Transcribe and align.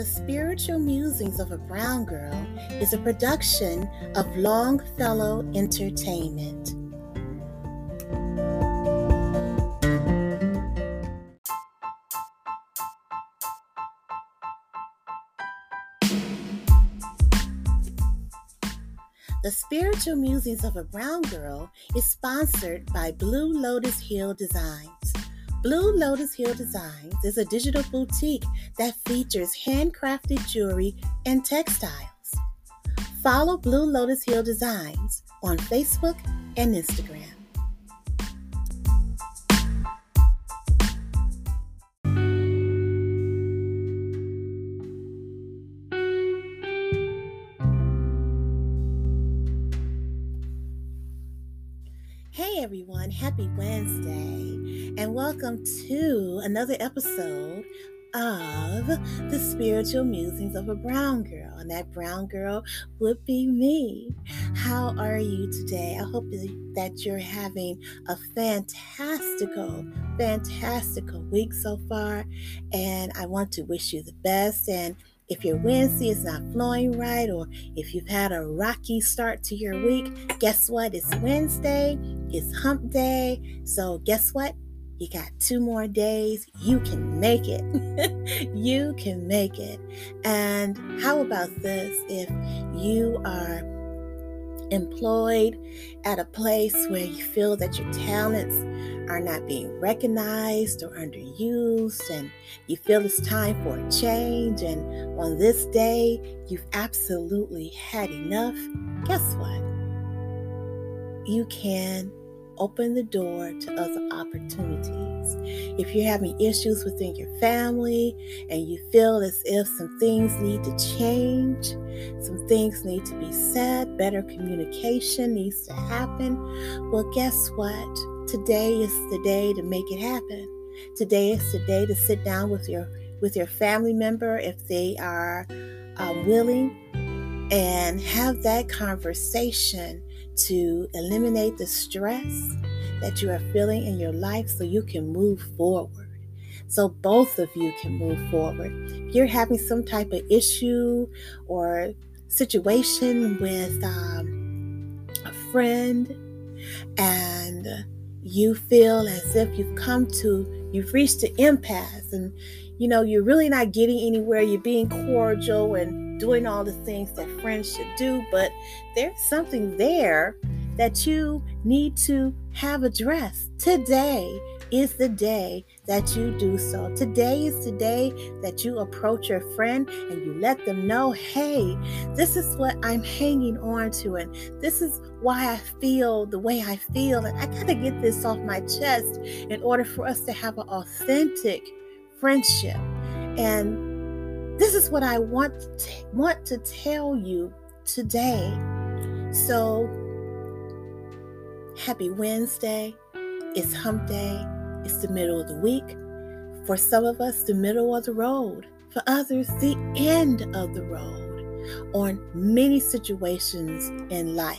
The 0.00 0.06
Spiritual 0.06 0.78
Musings 0.78 1.40
of 1.40 1.52
a 1.52 1.58
Brown 1.58 2.06
Girl 2.06 2.32
is 2.80 2.94
a 2.94 2.98
production 3.00 3.86
of 4.16 4.34
Longfellow 4.34 5.46
Entertainment. 5.54 6.74
The 19.42 19.50
Spiritual 19.50 20.16
Musings 20.16 20.64
of 20.64 20.76
a 20.76 20.84
Brown 20.84 21.20
Girl 21.24 21.70
is 21.94 22.06
sponsored 22.06 22.90
by 22.90 23.12
Blue 23.12 23.52
Lotus 23.52 24.00
Hill 24.00 24.32
Designs. 24.32 24.99
Blue 25.62 25.92
Lotus 25.94 26.34
Hill 26.34 26.54
Designs 26.54 27.22
is 27.22 27.36
a 27.36 27.44
digital 27.44 27.82
boutique 27.92 28.44
that 28.78 28.94
features 29.06 29.50
handcrafted 29.66 30.48
jewelry 30.48 30.96
and 31.26 31.44
textiles. 31.44 32.34
Follow 33.22 33.58
Blue 33.58 33.84
Lotus 33.84 34.24
Hill 34.24 34.42
Designs 34.42 35.22
on 35.42 35.58
Facebook 35.58 36.16
and 36.56 36.74
Instagram. 36.74 37.39
Hey 52.40 52.62
everyone, 52.62 53.10
happy 53.10 53.50
Wednesday, 53.54 54.94
and 54.96 55.14
welcome 55.14 55.62
to 55.88 56.40
another 56.42 56.74
episode 56.80 57.66
of 58.14 58.86
the 59.30 59.38
spiritual 59.38 60.04
musings 60.04 60.56
of 60.56 60.70
a 60.70 60.74
brown 60.74 61.22
girl. 61.22 61.58
And 61.58 61.70
that 61.70 61.92
brown 61.92 62.28
girl 62.28 62.64
would 62.98 63.22
be 63.26 63.46
me. 63.46 64.14
How 64.56 64.94
are 64.96 65.18
you 65.18 65.52
today? 65.52 65.98
I 66.00 66.04
hope 66.04 66.30
that 66.30 67.04
you're 67.04 67.18
having 67.18 67.78
a 68.08 68.16
fantastical, 68.34 69.84
fantastical 70.16 71.20
week 71.24 71.52
so 71.52 71.78
far. 71.90 72.24
And 72.72 73.12
I 73.16 73.26
want 73.26 73.52
to 73.52 73.64
wish 73.64 73.92
you 73.92 74.02
the 74.02 74.14
best. 74.24 74.66
And 74.66 74.96
if 75.28 75.44
your 75.44 75.58
Wednesday 75.58 76.08
is 76.08 76.24
not 76.24 76.42
flowing 76.52 76.98
right, 76.98 77.28
or 77.28 77.48
if 77.76 77.94
you've 77.94 78.08
had 78.08 78.32
a 78.32 78.42
rocky 78.42 79.02
start 79.02 79.42
to 79.44 79.54
your 79.54 79.78
week, 79.84 80.38
guess 80.40 80.68
what? 80.70 80.94
It's 80.94 81.14
Wednesday, 81.16 81.98
it's 82.32 82.56
hump 82.58 82.90
day. 82.90 83.60
So, 83.64 83.98
guess 83.98 84.30
what? 84.30 84.54
You 84.98 85.08
got 85.08 85.30
two 85.38 85.60
more 85.60 85.86
days. 85.86 86.46
You 86.60 86.78
can 86.80 87.18
make 87.18 87.48
it. 87.48 87.64
you 88.54 88.94
can 88.98 89.26
make 89.26 89.58
it. 89.58 89.80
And 90.24 90.76
how 91.00 91.20
about 91.20 91.48
this? 91.62 91.96
If 92.08 92.28
you 92.74 93.20
are 93.24 93.60
employed 94.70 95.58
at 96.04 96.18
a 96.18 96.24
place 96.26 96.86
where 96.88 97.04
you 97.04 97.24
feel 97.24 97.56
that 97.56 97.78
your 97.78 97.90
talents 97.92 98.54
are 99.10 99.20
not 99.20 99.46
being 99.46 99.70
recognized 99.80 100.82
or 100.82 100.90
underused, 100.90 102.10
and 102.10 102.30
you 102.66 102.76
feel 102.76 103.04
it's 103.04 103.20
time 103.26 103.60
for 103.62 103.78
a 103.78 103.90
change, 103.90 104.60
and 104.60 105.18
on 105.18 105.38
this 105.38 105.64
day 105.66 106.20
you've 106.46 106.66
absolutely 106.74 107.68
had 107.70 108.10
enough, 108.10 108.56
guess 109.06 109.34
what? 109.36 109.60
You 111.26 111.46
can 111.50 112.12
open 112.60 112.94
the 112.94 113.02
door 113.02 113.52
to 113.58 113.74
other 113.74 114.06
opportunities. 114.12 115.36
If 115.78 115.94
you're 115.94 116.10
having 116.10 116.38
issues 116.40 116.84
within 116.84 117.16
your 117.16 117.34
family 117.38 118.14
and 118.50 118.68
you 118.68 118.78
feel 118.92 119.18
as 119.18 119.42
if 119.46 119.66
some 119.66 119.98
things 119.98 120.34
need 120.36 120.62
to 120.64 120.96
change, 120.96 121.70
some 122.22 122.46
things 122.48 122.84
need 122.84 123.04
to 123.06 123.14
be 123.18 123.32
said, 123.32 123.96
better 123.96 124.22
communication 124.22 125.34
needs 125.34 125.66
to 125.66 125.72
happen, 125.72 126.38
well, 126.90 127.10
guess 127.14 127.48
what? 127.56 128.28
Today 128.28 128.74
is 128.74 128.92
the 129.10 129.20
day 129.24 129.52
to 129.54 129.62
make 129.62 129.90
it 129.90 129.98
happen. 129.98 130.48
Today 130.96 131.32
is 131.32 131.52
the 131.52 131.58
day 131.60 131.86
to 131.86 131.94
sit 131.96 132.22
down 132.24 132.50
with 132.50 132.68
your 132.68 132.88
with 133.20 133.36
your 133.36 133.46
family 133.46 133.92
member 133.92 134.38
if 134.38 134.66
they 134.66 134.96
are 134.98 135.46
um, 135.96 136.26
willing 136.26 136.74
and 137.50 138.00
have 138.00 138.42
that 138.42 138.68
conversation 138.68 140.02
to 140.46 140.88
eliminate 140.94 141.56
the 141.56 141.66
stress 141.66 142.56
that 143.00 143.22
you 143.22 143.30
are 143.30 143.40
feeling 143.52 143.86
in 143.86 143.98
your 143.98 144.12
life 144.12 144.48
so 144.48 144.64
you 144.64 144.82
can 144.82 145.12
move 145.12 145.40
forward. 145.56 146.08
So 146.68 146.88
both 146.88 147.38
of 147.38 147.48
you 147.56 147.72
can 147.80 147.92
move 147.92 148.18
forward. 148.30 148.72
If 149.08 149.14
you're 149.14 149.26
having 149.26 149.58
some 149.58 149.84
type 149.84 150.12
of 150.12 150.22
issue 150.30 151.08
or 151.48 151.92
situation 152.28 153.38
with 153.40 153.82
um, 153.82 155.06
a 155.24 155.32
friend 155.50 156.08
and 156.96 157.66
you 158.22 158.54
feel 158.54 159.08
as 159.08 159.34
if 159.34 159.58
you've 159.58 159.74
come 159.74 160.06
to, 160.06 160.68
you've 160.72 160.92
reached 160.92 161.22
an 161.24 161.34
impasse 161.38 162.12
and 162.12 162.32
you 162.78 162.88
know, 162.88 163.02
you're 163.02 163.22
really 163.22 163.50
not 163.50 163.72
getting 163.72 164.00
anywhere, 164.06 164.40
you're 164.40 164.58
being 164.58 164.88
cordial 164.88 165.74
and 165.74 166.09
doing 166.20 166.46
all 166.46 166.62
the 166.62 166.72
things 166.84 167.12
that 167.14 167.28
friends 167.40 167.74
should 167.74 167.88
do, 167.96 168.22
but 168.30 168.52
there's 168.94 169.18
something 169.28 169.76
there 169.76 170.36
that 170.76 171.06
you 171.06 171.42
need 171.64 171.96
to 171.96 172.32
have 172.52 172.84
addressed. 172.84 173.50
Today 173.58 174.40
is 174.70 174.94
the 174.94 175.08
day 175.08 175.64
that 175.86 176.14
you 176.16 176.30
do 176.38 176.56
so. 176.56 176.94
Today 176.94 177.46
is 177.46 177.64
the 177.64 177.72
day 177.72 178.12
that 178.40 178.64
you 178.64 178.78
approach 178.78 179.28
your 179.28 179.40
friend 179.56 179.88
and 179.88 180.24
you 180.24 180.34
let 180.40 180.64
them 180.64 180.86
know, 180.86 181.10
hey, 181.10 181.76
this 182.14 182.36
is 182.36 182.56
what 182.56 182.76
I'm 182.84 183.02
hanging 183.02 183.58
on 183.58 183.90
to, 183.92 184.16
and 184.16 184.34
this 184.60 184.80
is 184.80 185.00
why 185.20 185.52
I 185.52 185.56
feel 185.80 186.24
the 186.24 186.38
way 186.38 186.62
I 186.62 186.76
feel. 186.76 187.26
And 187.26 187.36
I 187.38 187.46
got 187.46 187.66
to 187.66 187.74
get 187.74 188.00
this 188.00 188.24
off 188.24 188.38
my 188.38 188.60
chest 188.60 189.18
in 189.18 189.62
order 189.62 189.84
for 189.84 190.06
us 190.06 190.20
to 190.20 190.32
have 190.32 190.56
an 190.58 190.68
authentic 190.68 191.68
friendship. 192.20 192.78
And 193.36 193.89
this 194.60 194.74
is 194.74 194.90
what 194.90 195.02
I 195.02 195.18
want 195.18 195.58
to, 195.78 195.90
want 196.12 196.44
to 196.46 196.58
tell 196.58 197.16
you 197.16 197.50
today. 197.86 198.52
So, 199.32 199.88
happy 201.78 202.10
Wednesday. 202.10 202.94
It's 203.56 203.72
hump 203.72 204.06
day. 204.06 204.44
It's 204.84 204.98
the 204.98 205.08
middle 205.08 205.40
of 205.40 205.48
the 205.48 205.56
week. 205.56 205.96
For 206.66 206.76
some 206.76 207.06
of 207.06 207.22
us, 207.22 207.44
the 207.44 207.54
middle 207.54 207.96
of 207.96 208.04
the 208.04 208.12
road. 208.12 208.66
For 208.92 209.02
others, 209.06 209.48
the 209.60 209.76
end 209.96 210.42
of 210.54 210.74
the 210.74 210.82
road 210.82 211.94
on 211.94 212.20
many 212.34 212.80
situations 212.80 213.88
in 214.12 214.36
life. 214.36 214.58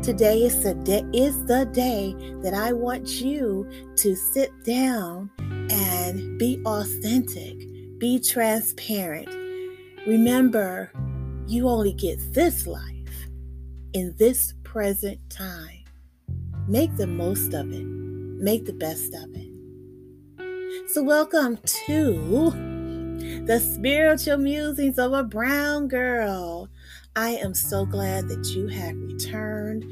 Today 0.00 0.42
is 0.42 0.62
the 0.62 0.74
day, 0.74 1.04
is 1.12 1.44
the 1.46 1.64
day 1.72 2.14
that 2.42 2.54
I 2.54 2.72
want 2.72 3.20
you 3.20 3.68
to 3.96 4.14
sit 4.14 4.52
down 4.64 5.28
and 5.40 6.38
be 6.38 6.62
authentic 6.64 7.73
be 7.98 8.18
transparent. 8.18 9.28
Remember, 10.06 10.90
you 11.46 11.68
only 11.68 11.92
get 11.92 12.18
this 12.32 12.66
life 12.66 13.28
in 13.92 14.14
this 14.18 14.54
present 14.64 15.18
time. 15.30 15.84
Make 16.66 16.96
the 16.96 17.06
most 17.06 17.54
of 17.54 17.72
it, 17.72 17.84
make 17.84 18.64
the 18.64 18.72
best 18.72 19.14
of 19.14 19.30
it. 19.34 20.90
So, 20.90 21.02
welcome 21.02 21.58
to 21.86 22.50
the 23.46 23.60
spiritual 23.60 24.38
musings 24.38 24.98
of 24.98 25.12
a 25.12 25.22
brown 25.22 25.88
girl. 25.88 26.68
I 27.16 27.30
am 27.30 27.54
so 27.54 27.86
glad 27.86 28.28
that 28.28 28.44
you 28.48 28.66
have 28.66 28.96
returned 28.96 29.84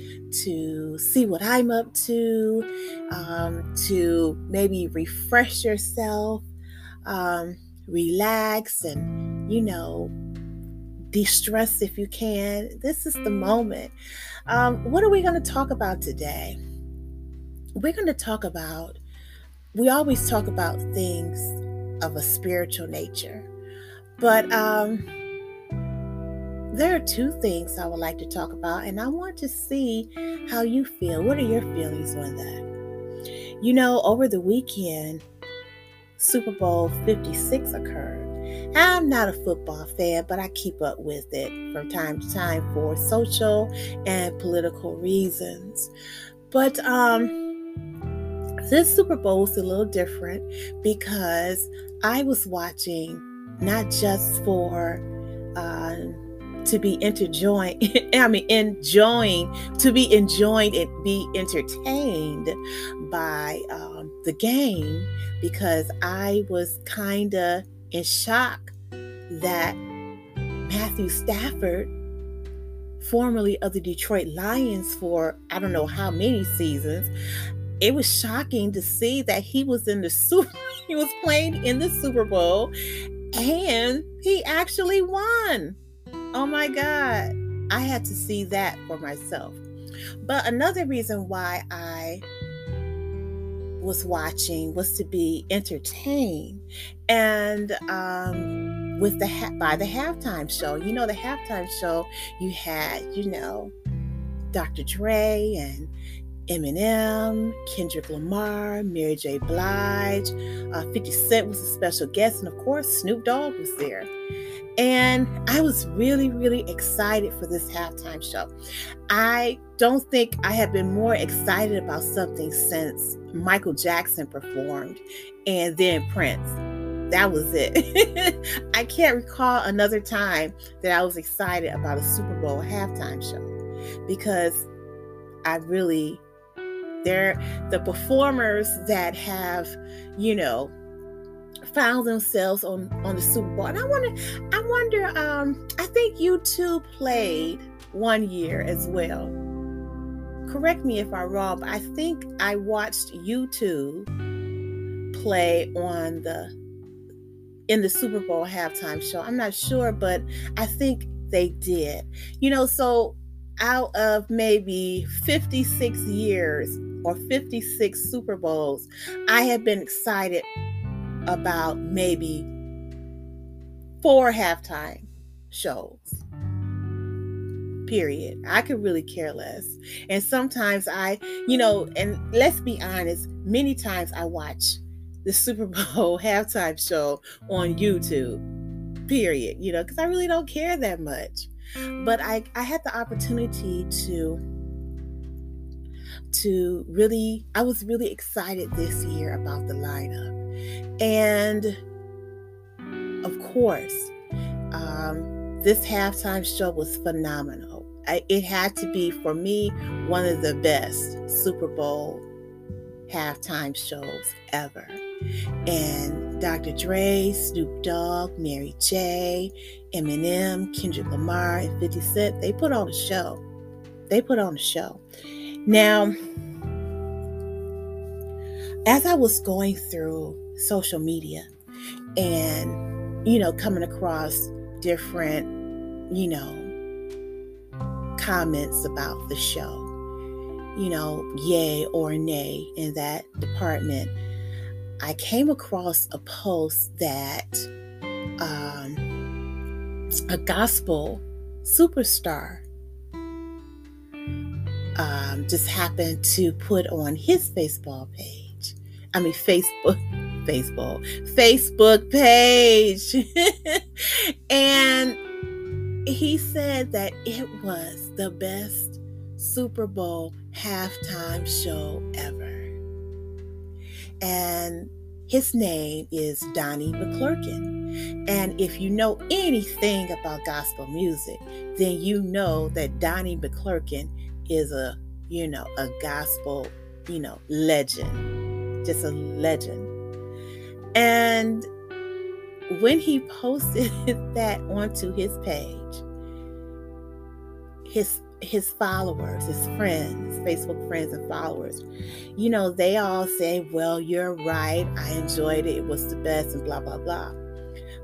to 0.42 0.98
see 0.98 1.24
what 1.24 1.42
I'm 1.42 1.70
up 1.70 1.94
to, 2.06 3.08
um, 3.12 3.74
to 3.86 4.36
maybe 4.48 4.88
refresh 4.88 5.64
yourself. 5.64 6.42
Um, 7.06 7.56
relax 7.86 8.84
and, 8.84 9.52
you 9.52 9.60
know, 9.60 10.10
de 11.10 11.24
stress 11.24 11.82
if 11.82 11.98
you 11.98 12.08
can. 12.08 12.70
This 12.80 13.06
is 13.06 13.14
the 13.14 13.30
moment. 13.30 13.92
Um, 14.46 14.90
what 14.90 15.04
are 15.04 15.10
we 15.10 15.22
going 15.22 15.40
to 15.40 15.52
talk 15.52 15.70
about 15.70 16.00
today? 16.00 16.58
We're 17.74 17.92
going 17.92 18.06
to 18.06 18.14
talk 18.14 18.44
about, 18.44 18.98
we 19.74 19.88
always 19.88 20.28
talk 20.28 20.46
about 20.46 20.80
things 20.94 21.40
of 22.04 22.16
a 22.16 22.22
spiritual 22.22 22.88
nature, 22.88 23.42
but 24.18 24.50
um, 24.52 25.04
there 26.74 26.96
are 26.96 27.00
two 27.00 27.30
things 27.40 27.78
I 27.78 27.86
would 27.86 27.98
like 27.98 28.18
to 28.18 28.26
talk 28.26 28.52
about, 28.52 28.84
and 28.84 29.00
I 29.00 29.06
want 29.06 29.36
to 29.38 29.48
see 29.48 30.10
how 30.50 30.62
you 30.62 30.84
feel. 30.84 31.22
What 31.22 31.38
are 31.38 31.42
your 31.42 31.60
feelings 31.60 32.14
on 32.14 32.36
that? 32.36 33.58
You 33.62 33.72
know, 33.72 34.00
over 34.02 34.26
the 34.26 34.40
weekend, 34.40 35.22
Super 36.22 36.52
Bowl 36.52 36.90
56 37.04 37.72
occurred. 37.72 38.20
I'm 38.76 39.08
not 39.08 39.28
a 39.28 39.32
football 39.32 39.86
fan, 39.98 40.24
but 40.28 40.38
I 40.38 40.48
keep 40.48 40.80
up 40.80 40.98
with 40.98 41.26
it 41.32 41.50
from 41.72 41.88
time 41.88 42.20
to 42.20 42.32
time 42.32 42.72
for 42.72 42.96
social 42.96 43.72
and 44.06 44.38
political 44.38 44.96
reasons. 44.96 45.90
But 46.50 46.78
um, 46.80 47.26
this 48.70 48.94
Super 48.94 49.16
Bowl 49.16 49.42
was 49.42 49.56
a 49.56 49.62
little 49.62 49.84
different 49.84 50.42
because 50.82 51.68
I 52.02 52.22
was 52.22 52.46
watching 52.46 53.20
not 53.60 53.90
just 53.90 54.44
for 54.44 55.00
uh, 55.56 55.96
to 56.64 56.78
be 56.78 57.02
enjoying 57.02 57.78
i 58.14 58.28
mean 58.28 58.48
enjoying 58.48 59.52
to 59.78 59.92
be 59.92 60.12
enjoyed 60.14 60.74
and 60.74 61.04
be 61.04 61.28
entertained 61.34 62.48
by 63.10 63.60
um, 63.70 63.91
the 64.24 64.32
game 64.32 65.06
because 65.40 65.90
i 66.02 66.44
was 66.48 66.78
kind 66.84 67.34
of 67.34 67.64
in 67.90 68.02
shock 68.02 68.72
that 69.30 69.76
Matthew 70.36 71.08
Stafford 71.08 71.88
formerly 73.10 73.60
of 73.62 73.72
the 73.72 73.80
Detroit 73.80 74.28
Lions 74.28 74.94
for 74.94 75.36
i 75.50 75.58
don't 75.58 75.72
know 75.72 75.86
how 75.86 76.10
many 76.10 76.44
seasons 76.44 77.08
it 77.80 77.94
was 77.94 78.10
shocking 78.10 78.72
to 78.72 78.80
see 78.80 79.22
that 79.22 79.42
he 79.42 79.64
was 79.64 79.88
in 79.88 80.00
the 80.00 80.10
super 80.10 80.50
he 80.88 80.94
was 80.94 81.08
playing 81.22 81.64
in 81.64 81.78
the 81.78 81.90
super 81.90 82.24
bowl 82.24 82.72
and 83.34 84.04
he 84.22 84.44
actually 84.44 85.02
won 85.02 85.76
Oh 86.34 86.46
my 86.46 86.68
God. 86.68 87.36
I 87.70 87.80
had 87.80 88.06
to 88.06 88.14
see 88.14 88.44
that 88.44 88.78
for 88.86 88.98
myself. 88.98 89.54
But 90.22 90.46
another 90.46 90.86
reason 90.86 91.28
why 91.28 91.62
I 91.70 92.22
was 93.82 94.04
watching 94.04 94.74
was 94.74 94.96
to 94.96 95.04
be 95.04 95.44
entertained 95.50 96.60
and 97.08 97.72
um, 97.88 99.00
with 99.00 99.18
the 99.18 99.26
ha- 99.26 99.50
by 99.58 99.76
the 99.76 99.84
halftime 99.84 100.50
show 100.50 100.76
you 100.76 100.92
know 100.92 101.06
the 101.06 101.12
halftime 101.12 101.68
show 101.80 102.06
you 102.40 102.50
had 102.50 103.02
you 103.14 103.28
know 103.30 103.70
dr 104.52 104.82
dre 104.84 105.54
and 105.58 105.88
Eminem, 106.48 107.54
Kendrick 107.76 108.10
Lamar, 108.10 108.82
Mary 108.82 109.14
J. 109.14 109.38
Blige, 109.38 110.30
uh, 110.72 110.82
50 110.92 111.10
Cent 111.12 111.48
was 111.48 111.60
a 111.60 111.72
special 111.72 112.08
guest, 112.08 112.40
and 112.40 112.48
of 112.48 112.58
course, 112.58 113.00
Snoop 113.00 113.24
Dogg 113.24 113.56
was 113.58 113.74
there. 113.76 114.04
And 114.78 115.28
I 115.50 115.60
was 115.60 115.86
really, 115.88 116.30
really 116.30 116.68
excited 116.70 117.32
for 117.34 117.46
this 117.46 117.70
halftime 117.70 118.22
show. 118.22 118.48
I 119.10 119.58
don't 119.76 120.08
think 120.10 120.34
I 120.44 120.52
have 120.52 120.72
been 120.72 120.94
more 120.94 121.14
excited 121.14 121.82
about 121.82 122.02
something 122.02 122.50
since 122.52 123.18
Michael 123.34 123.74
Jackson 123.74 124.26
performed 124.26 124.98
and 125.46 125.76
then 125.76 126.08
Prince. 126.10 126.48
That 127.12 127.30
was 127.30 127.52
it. 127.52 128.70
I 128.74 128.84
can't 128.84 129.16
recall 129.16 129.62
another 129.62 130.00
time 130.00 130.54
that 130.82 130.98
I 130.98 131.04
was 131.04 131.18
excited 131.18 131.74
about 131.74 131.98
a 131.98 132.02
Super 132.02 132.40
Bowl 132.40 132.62
halftime 132.62 133.22
show 133.22 134.06
because 134.06 134.66
I 135.44 135.56
really, 135.56 136.18
they're 137.04 137.34
the 137.70 137.80
performers 137.80 138.68
that 138.86 139.14
have, 139.14 139.68
you 140.16 140.34
know, 140.34 140.70
found 141.74 142.06
themselves 142.06 142.64
on 142.64 142.90
on 143.04 143.16
the 143.16 143.22
Super 143.22 143.48
Bowl. 143.56 143.66
And 143.66 143.78
I 143.78 143.84
wonder, 143.84 144.14
I 144.52 144.60
wonder, 144.60 145.18
um, 145.18 145.68
I 145.78 145.86
think 145.86 146.18
U2 146.18 146.82
played 146.96 147.60
one 147.92 148.28
year 148.28 148.62
as 148.62 148.88
well. 148.88 149.26
Correct 150.48 150.84
me 150.84 150.98
if 150.98 151.12
I'm 151.12 151.30
wrong, 151.30 151.60
but 151.60 151.68
I 151.68 151.78
think 151.78 152.24
I 152.40 152.56
watched 152.56 153.14
U2 153.14 155.22
play 155.22 155.72
on 155.76 156.22
the 156.22 156.60
in 157.68 157.80
the 157.80 157.88
Super 157.88 158.18
Bowl 158.20 158.44
halftime 158.44 159.00
show. 159.02 159.22
I'm 159.22 159.36
not 159.36 159.54
sure, 159.54 159.92
but 159.92 160.20
I 160.56 160.66
think 160.66 161.06
they 161.30 161.50
did. 161.50 162.04
You 162.40 162.50
know, 162.50 162.66
so 162.66 163.14
out 163.60 163.94
of 163.94 164.28
maybe 164.28 165.06
56 165.24 165.98
years 166.00 166.76
or 167.04 167.14
56 167.14 168.10
Super 168.10 168.36
Bowls, 168.36 168.88
I 169.28 169.42
have 169.42 169.64
been 169.64 169.80
excited 169.80 170.42
about 171.26 171.78
maybe 171.78 172.42
four 174.02 174.32
halftime 174.32 175.06
shows. 175.50 175.98
Period. 177.86 178.42
I 178.46 178.62
could 178.62 178.82
really 178.82 179.02
care 179.02 179.32
less. 179.32 179.66
And 180.08 180.22
sometimes 180.22 180.88
I, 180.88 181.18
you 181.46 181.56
know, 181.56 181.88
and 181.96 182.18
let's 182.32 182.60
be 182.60 182.80
honest, 182.82 183.28
many 183.44 183.74
times 183.74 184.12
I 184.12 184.24
watch 184.24 184.64
the 185.24 185.32
Super 185.32 185.66
Bowl 185.94 186.18
halftime 186.18 186.80
show 186.80 187.20
on 187.50 187.74
YouTube. 187.74 188.40
Period. 189.08 189.58
You 189.60 189.72
know, 189.72 189.84
because 189.84 189.98
I 189.98 190.04
really 190.04 190.26
don't 190.26 190.48
care 190.48 190.76
that 190.76 191.00
much. 191.00 191.48
But 192.04 192.20
I, 192.20 192.44
I 192.54 192.62
had 192.62 192.82
the 192.84 192.96
opportunity 192.96 193.86
to 194.06 194.40
to 196.32 196.84
really 196.88 197.44
I 197.54 197.62
was 197.62 197.84
really 197.84 198.10
excited 198.10 198.70
this 198.72 199.04
year 199.04 199.34
about 199.34 199.66
the 199.66 199.74
lineup 199.74 200.41
and 201.00 201.76
of 203.24 203.38
course, 203.52 204.10
um, 204.72 205.60
this 205.62 205.86
halftime 205.86 206.44
show 206.44 206.70
was 206.70 206.96
phenomenal. 206.96 207.86
I, 208.06 208.22
it 208.28 208.42
had 208.42 208.74
to 208.76 208.92
be, 208.92 209.10
for 209.10 209.32
me, 209.32 209.68
one 210.08 210.24
of 210.24 210.42
the 210.42 210.54
best 210.56 211.18
Super 211.28 211.68
Bowl 211.68 212.20
halftime 213.08 213.76
shows 213.76 214.34
ever. 214.52 214.88
And 215.66 216.40
Dr. 216.40 216.72
Dre, 216.72 217.32
Snoop 217.32 217.82
Dogg, 217.82 218.36
Mary 218.38 218.74
J., 218.80 219.52
Eminem, 219.94 220.74
Kendrick 220.76 221.08
Lamar, 221.10 221.58
and 221.58 221.80
50 221.80 222.00
Cent, 222.00 222.40
they 222.40 222.52
put 222.52 222.72
on 222.72 222.88
a 222.88 222.92
show. 222.92 223.40
They 224.08 224.20
put 224.20 224.38
on 224.38 224.56
a 224.56 224.58
show. 224.58 225.00
Now, 225.66 226.12
as 228.86 229.06
I 229.06 229.14
was 229.14 229.38
going 229.40 229.76
through 229.76 230.36
social 230.56 230.98
media 230.98 231.46
and, 232.16 233.26
you 233.26 233.38
know, 233.38 233.52
coming 233.52 233.82
across 233.82 234.48
different, 234.80 235.46
you 236.14 236.28
know, 236.28 236.58
comments 238.18 238.84
about 238.84 239.28
the 239.28 239.36
show, 239.36 239.78
you 240.76 240.88
know, 240.88 241.24
yay 241.44 241.86
or 241.92 242.14
nay 242.14 242.66
in 242.76 242.94
that 242.94 243.24
department. 243.38 244.10
I 245.00 245.14
came 245.14 245.48
across 245.50 246.08
a 246.12 246.18
post 246.18 246.96
that 246.98 247.56
um, 248.40 250.08
a 250.28 250.38
gospel 250.38 251.20
superstar 251.62 252.58
um, 254.96 255.46
just 255.48 255.68
happened 255.68 256.24
to 256.24 256.52
put 256.52 256.86
on 256.88 257.14
his 257.14 257.50
baseball 257.50 258.08
page. 258.12 258.51
I 259.14 259.20
mean, 259.20 259.32
Facebook 259.32 259.98
Facebook, 260.44 261.04
Facebook 261.34 262.10
page. 262.10 263.14
and 264.50 265.16
he 266.08 266.38
said 266.38 266.92
that 266.92 267.12
it 267.24 267.48
was 267.62 268.10
the 268.16 268.30
best 268.30 269.00
Super 269.36 269.86
Bowl 269.86 270.34
halftime 270.54 271.46
show 271.46 272.02
ever. 272.14 272.50
And 274.20 274.88
his 275.28 275.54
name 275.54 276.06
is 276.12 276.40
Donnie 276.54 276.92
McClurkin. 276.92 278.28
And 278.28 278.60
if 278.60 278.80
you 278.80 278.90
know 278.90 279.18
anything 279.30 280.10
about 280.10 280.44
gospel 280.44 280.86
music, 280.86 281.38
then 281.78 282.00
you 282.00 282.22
know 282.22 282.68
that 282.70 282.98
Donnie 283.00 283.36
McClurkin 283.36 284.08
is 284.48 284.72
a, 284.72 284.96
you 285.28 285.48
know, 285.48 285.66
a 285.78 285.88
gospel, 286.00 286.66
you 287.08 287.18
know, 287.18 287.38
legend. 287.48 288.31
Just 288.84 289.04
a 289.04 289.10
legend. 289.10 289.88
And 290.94 291.64
when 292.80 292.98
he 292.98 293.20
posted 293.20 293.90
that 294.34 294.60
onto 294.62 295.12
his 295.12 295.36
page, 295.44 295.78
his 297.84 298.20
his 298.40 298.70
followers, 298.70 299.44
his 299.44 299.66
friends, 299.76 300.36
Facebook 300.40 300.88
friends 300.88 301.12
and 301.12 301.28
followers, 301.28 301.80
you 302.36 302.50
know, 302.50 302.72
they 302.72 302.96
all 302.96 303.26
say, 303.26 303.66
Well, 303.72 304.00
you're 304.00 304.34
right. 304.34 304.86
I 304.96 305.10
enjoyed 305.12 305.66
it. 305.66 305.76
It 305.76 305.86
was 305.86 306.10
the 306.10 306.16
best, 306.16 306.54
and 306.54 306.64
blah, 306.64 306.80
blah, 306.80 306.98
blah. 306.98 307.32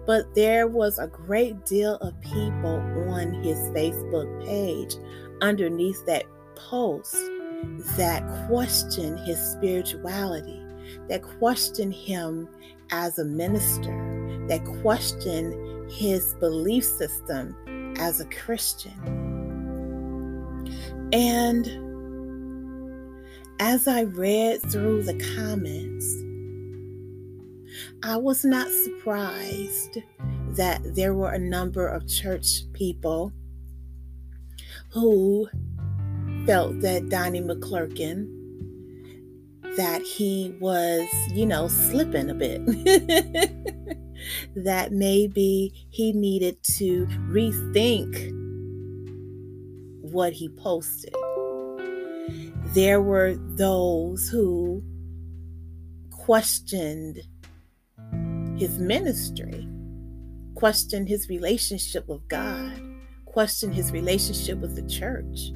But 0.06 0.34
there 0.34 0.66
was 0.66 0.98
a 0.98 1.06
great 1.06 1.66
deal 1.66 1.96
of 1.96 2.18
people 2.22 2.80
on 3.10 3.34
his 3.42 3.58
Facebook 3.70 4.46
page 4.46 4.96
underneath 5.42 6.04
that 6.06 6.24
post 6.54 7.14
that 7.96 8.22
questioned 8.46 9.18
his 9.20 9.38
spirituality, 9.38 10.62
that 11.08 11.22
question 11.22 11.90
him 11.90 12.48
as 12.90 13.18
a 13.18 13.24
minister, 13.24 14.46
that 14.48 14.64
question 14.80 15.86
his 15.90 16.34
belief 16.34 16.84
system 16.84 17.56
as 17.98 18.20
a 18.20 18.26
Christian. 18.26 18.92
And 21.12 21.66
as 23.60 23.88
I 23.88 24.02
read 24.02 24.62
through 24.70 25.02
the 25.02 25.18
comments, 25.36 26.06
I 28.02 28.16
was 28.16 28.44
not 28.44 28.68
surprised 28.84 29.98
that 30.50 30.80
there 30.94 31.14
were 31.14 31.32
a 31.32 31.38
number 31.38 31.86
of 31.86 32.06
church 32.06 32.62
people 32.72 33.32
who 34.90 35.48
felt 36.46 36.80
that 36.80 37.08
Donnie 37.08 37.40
McClurkin 37.40 38.37
that 39.78 40.02
he 40.02 40.52
was, 40.58 41.08
you 41.30 41.46
know, 41.46 41.68
slipping 41.68 42.28
a 42.28 42.34
bit. 42.34 42.66
that 44.56 44.90
maybe 44.90 45.72
he 45.90 46.12
needed 46.12 46.60
to 46.64 47.06
rethink 47.30 48.34
what 50.02 50.32
he 50.32 50.48
posted. 50.48 51.14
There 52.74 53.00
were 53.00 53.36
those 53.54 54.28
who 54.28 54.82
questioned 56.10 57.20
his 58.56 58.80
ministry, 58.80 59.68
questioned 60.56 61.08
his 61.08 61.28
relationship 61.28 62.08
with 62.08 62.26
God, 62.26 62.82
questioned 63.26 63.76
his 63.76 63.92
relationship 63.92 64.58
with 64.58 64.74
the 64.74 64.82
church. 64.88 65.52